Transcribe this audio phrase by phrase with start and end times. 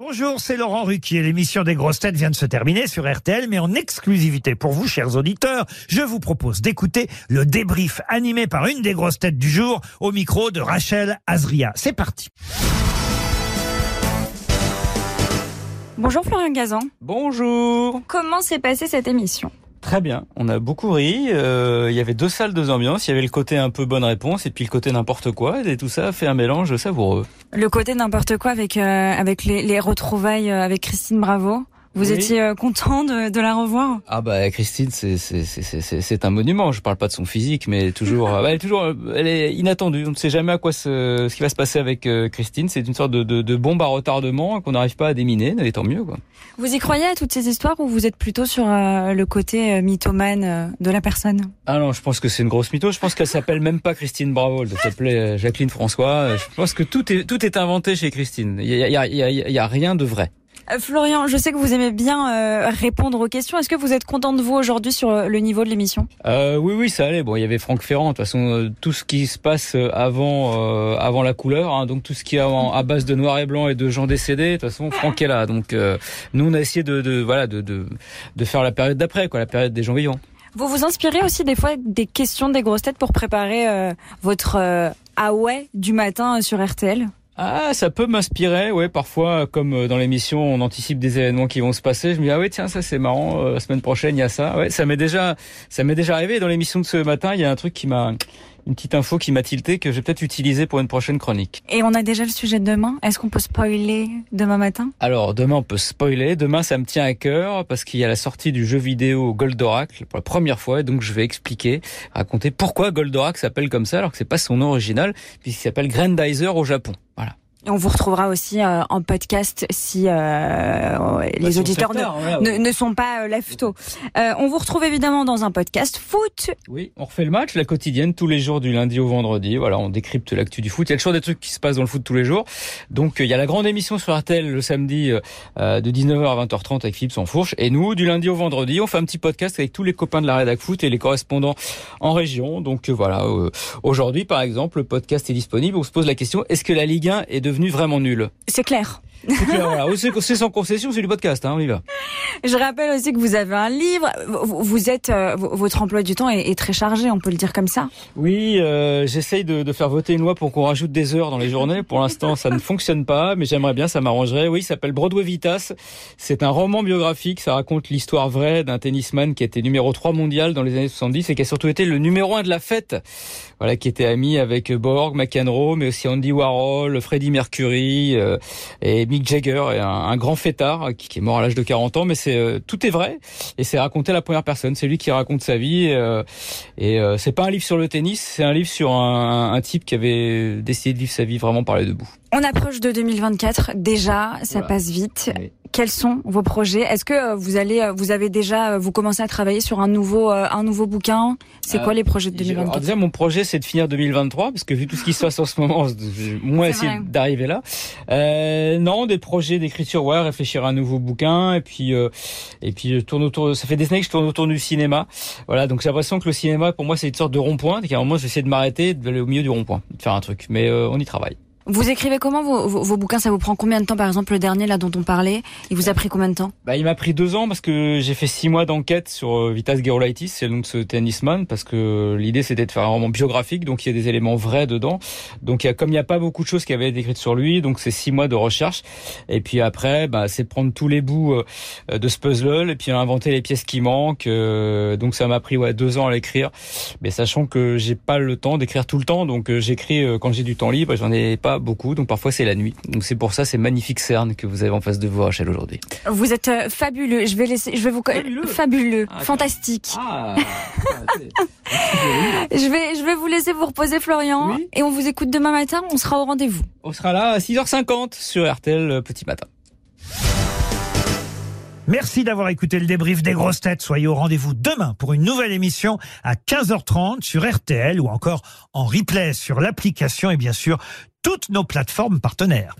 [0.00, 1.24] Bonjour, c'est Laurent Ruquier.
[1.24, 4.86] L'émission des grosses têtes vient de se terminer sur RTL, mais en exclusivité pour vous,
[4.86, 9.50] chers auditeurs, je vous propose d'écouter le débrief animé par une des grosses têtes du
[9.50, 11.72] jour au micro de Rachel Azria.
[11.74, 12.28] C'est parti.
[15.96, 16.78] Bonjour Florian Gazan.
[17.00, 18.00] Bonjour.
[18.06, 19.50] Comment s'est passée cette émission?
[19.80, 20.26] Très bien.
[20.36, 21.26] On a beaucoup ri.
[21.32, 23.08] Euh, il y avait deux salles, deux ambiances.
[23.08, 25.62] Il y avait le côté un peu bonne réponse et puis le côté n'importe quoi.
[25.66, 27.26] Et tout ça fait un mélange savoureux.
[27.52, 31.64] Le côté n'importe quoi avec euh, avec les, les retrouvailles euh, avec Christine Bravo.
[31.98, 32.16] Vous Oui.
[32.18, 33.98] étiez euh, content de, de la revoir?
[34.06, 36.70] Ah bah Christine, c'est un monument.
[36.70, 38.84] Je parle pas de son physique, mais toujours, bah, elle est toujours,
[39.16, 40.04] elle est inattendue.
[40.06, 42.68] On ne sait jamais à quoi ce, ce qui va se passer avec euh, Christine.
[42.68, 45.54] C'est une sorte de, de, de bombe à retardement qu'on n'arrive pas à déminer.
[45.56, 46.16] Mais tant mieux quoi.
[46.56, 49.74] Vous y croyez à toutes ces histoires ou vous êtes plutôt sur euh, le côté
[49.74, 51.40] euh, mythomane euh, de la personne?
[51.66, 52.92] Ah non, je pense que c'est une grosse mytho.
[52.92, 54.64] Je pense qu'elle s'appelle même pas Christine Bravo.
[54.64, 56.36] Elle euh, Jacqueline François.
[56.36, 58.58] Je pense que tout est tout est inventé chez Christine.
[58.60, 60.30] Il y a, il y a, il y a, il y a rien de vrai.
[60.70, 63.58] Euh, Florian, je sais que vous aimez bien euh, répondre aux questions.
[63.58, 66.06] Est-ce que vous êtes content de vous aujourd'hui sur euh, le niveau de l'émission?
[66.26, 67.22] Euh, oui, oui, ça allait.
[67.22, 68.08] Bon, il y avait Franck Ferrand.
[68.08, 72.02] De toute façon, tout ce qui se passe avant, euh, avant la couleur, hein, donc
[72.02, 74.52] tout ce qui est à base de noir et blanc et de gens décédés.
[74.52, 75.46] De toute façon, Franck est là.
[75.46, 75.98] Donc, euh,
[76.34, 77.86] nous, on a essayé de, de voilà, de, de,
[78.36, 80.18] de faire la période d'après, quoi, la période des gens vivants.
[80.54, 84.56] Vous vous inspirez aussi des fois des questions des grosses têtes pour préparer euh, votre
[84.56, 87.06] euh, ah ouais du matin sur RTL
[87.40, 88.88] Ah, ça peut m'inspirer, ouais.
[88.88, 92.14] Parfois, comme euh, dans l'émission, on anticipe des événements qui vont se passer.
[92.14, 93.44] Je me dis ah ouais, tiens, ça c'est marrant.
[93.44, 94.56] euh, la semaine prochaine, il y a ça.
[94.56, 95.36] Ouais, ça m'est déjà,
[95.68, 96.40] ça m'est déjà arrivé.
[96.40, 98.12] Dans l'émission de ce matin, il y a un truc qui m'a,
[98.68, 101.62] une petite info qui m'a tilté que je vais peut-être utiliser pour une prochaine chronique.
[101.70, 102.98] Et on a déjà le sujet de demain.
[103.02, 104.90] Est-ce qu'on peut spoiler demain matin?
[105.00, 106.36] Alors demain on peut spoiler.
[106.36, 109.32] Demain ça me tient à cœur parce qu'il y a la sortie du jeu vidéo
[109.32, 110.80] Goldorak pour la première fois.
[110.80, 111.80] Et donc je vais expliquer,
[112.14, 115.88] raconter pourquoi Goldorak s'appelle comme ça alors que c'est pas son nom original puisqu'il s'appelle
[115.88, 116.92] Grandizer au Japon.
[117.16, 117.36] Voilà.
[117.68, 122.56] Et on vous retrouvera aussi euh, en podcast si euh, les Bah, auditeurs ne, ne,
[122.56, 123.74] ne sont pas euh, tôt.
[124.16, 126.50] Euh, on vous retrouve évidemment dans un podcast foot.
[126.66, 129.58] Oui, on refait le match, la quotidienne, tous les jours du lundi au vendredi.
[129.58, 130.88] Voilà, on décrypte l'actu du foot.
[130.88, 132.46] Il y a toujours des trucs qui se passent dans le foot tous les jours.
[132.88, 136.76] Donc, il y a la grande émission sur RTL le samedi de 19h à 20h30
[136.84, 137.54] avec Philippe Sansfourche.
[137.58, 140.22] Et nous, du lundi au vendredi, on fait un petit podcast avec tous les copains
[140.22, 141.54] de la rédac foot et les correspondants
[142.00, 142.62] en région.
[142.62, 143.26] Donc, voilà,
[143.82, 145.76] aujourd'hui, par exemple, le podcast est disponible.
[145.76, 148.64] On se pose la question, est-ce que la Ligue 1 est devenue vraiment nulle C'est
[148.64, 149.02] clair.
[149.28, 149.96] C'est clair, voilà.
[149.96, 151.82] C'est c'est sans concession, c'est du podcast, hein, on y va.
[152.44, 154.08] Je rappelle aussi que vous avez un livre.
[154.26, 157.68] Vous, êtes euh, votre emploi du temps est, très chargé, on peut le dire comme
[157.68, 157.88] ça.
[158.16, 161.38] Oui, euh, j'essaye de, de faire voter une loi pour qu'on rajoute des heures dans
[161.38, 161.82] les journées.
[161.82, 164.48] Pour l'instant, ça ne fonctionne pas, mais j'aimerais bien, ça m'arrangerait.
[164.48, 165.72] Oui, il s'appelle Broadway Vitas.
[166.16, 167.40] C'est un roman biographique.
[167.40, 171.30] Ça raconte l'histoire vraie d'un tennisman qui était numéro 3 mondial dans les années 70
[171.30, 172.96] et qui a surtout été le numéro 1 de la fête.
[173.58, 178.38] Voilà, qui était ami avec Borg, McEnroe, mais aussi Andy Warhol, Freddie Mercury euh,
[178.82, 182.04] et Mick Jagger, et un, grand fêtard qui, est mort à l'âge de 40 ans.
[182.04, 183.18] Mais euh, tout est vrai
[183.58, 184.74] et c'est raconté à la première personne.
[184.74, 185.88] C'est lui qui raconte sa vie.
[185.90, 186.22] euh,
[186.76, 189.60] et euh, c'est pas un livre sur le tennis, c'est un livre sur un, un
[189.60, 192.08] type qui avait décidé de vivre sa vie vraiment par les deux bouts.
[192.32, 194.66] On approche de 2024 déjà, ça Voilà.
[194.68, 195.30] passe vite.
[195.38, 195.50] Oui.
[195.78, 196.80] Quels sont vos projets?
[196.80, 199.78] Est-ce que euh, vous allez, euh, vous avez déjà, euh, vous commencez à travailler sur
[199.78, 201.36] un nouveau, un nouveau bouquin?
[201.64, 203.86] C'est Euh, quoi les projets de J'ai- alors 2024 déjà, mon projet, c'est de finir
[203.86, 207.46] 2023, parce que vu tout ce qui se passe en ce moment, C'est essayer d'arriver
[207.46, 207.62] là.
[208.10, 212.08] Euh, non, des projets d'écriture, ouais, réfléchir à un nouveau bouquin, et puis, euh,
[212.60, 213.54] et puis, je tourne autour.
[213.54, 215.06] Ça fait des années que je tourne autour du cinéma.
[215.46, 217.82] Voilà, donc j'ai l'impression que le cinéma, pour moi, c'est une sorte de rond-point.
[217.82, 220.46] Qu'à un moment, j'essaie de m'arrêter, d'aller au milieu du rond-point, de faire un truc.
[220.48, 221.36] Mais euh, on y travaille.
[221.70, 223.18] Vous écrivez comment vos, bouquins?
[223.18, 225.76] Ça vous prend combien de temps Par exemple, le dernier là dont on parlait, il
[225.76, 226.50] vous a pris combien de temps?
[226.64, 229.52] Bah, il m'a pris deux ans parce que j'ai fait six mois d'enquête sur euh,
[229.52, 233.66] Vitas Gerolaitis, c'est de ce tennisman, parce que l'idée c'était de faire un roman biographique,
[233.66, 234.98] donc il y a des éléments vrais dedans.
[235.42, 237.00] Donc il y a, comme il n'y a pas beaucoup de choses qui avaient été
[237.00, 238.82] écrites sur lui, donc c'est six mois de recherche.
[239.28, 242.92] Et puis après, bah, c'est prendre tous les bouts euh, de ce puzzle et puis
[242.92, 244.26] inventer les pièces qui manquent.
[244.26, 246.50] euh, donc ça m'a pris ouais deux ans à l'écrire,
[247.02, 250.44] mais sachant que j'ai pas le temps d'écrire tout le temps, donc j'écris quand j'ai
[250.44, 250.96] du temps libre.
[250.96, 252.74] J'en ai pas beaucoup, donc parfois c'est la nuit.
[252.88, 255.48] Donc c'est pour ça ces magnifiques cernes que vous avez en face de vous, Rachel,
[255.48, 255.80] aujourd'hui.
[256.06, 257.26] Vous êtes euh, fabuleux.
[257.26, 259.94] Je vais laisser, je vais vous Fabuleux fabuleux, Ah, fantastique.
[259.98, 260.36] Ah,
[262.50, 264.68] Je vais, je vais vous laisser vous reposer, Florian, Oui.
[264.74, 265.82] et on vous écoute demain matin.
[265.92, 266.62] On sera au rendez-vous.
[266.82, 269.46] On sera là à 6h50 sur RTL euh, Petit Matin.
[271.86, 273.80] Merci d'avoir écouté le débrief des grosses têtes.
[273.80, 278.42] Soyez au rendez-vous demain pour une nouvelle émission à 15h30 sur RTL ou encore
[278.74, 280.76] en replay sur l'application et bien sûr
[281.22, 282.76] toutes nos plateformes partenaires.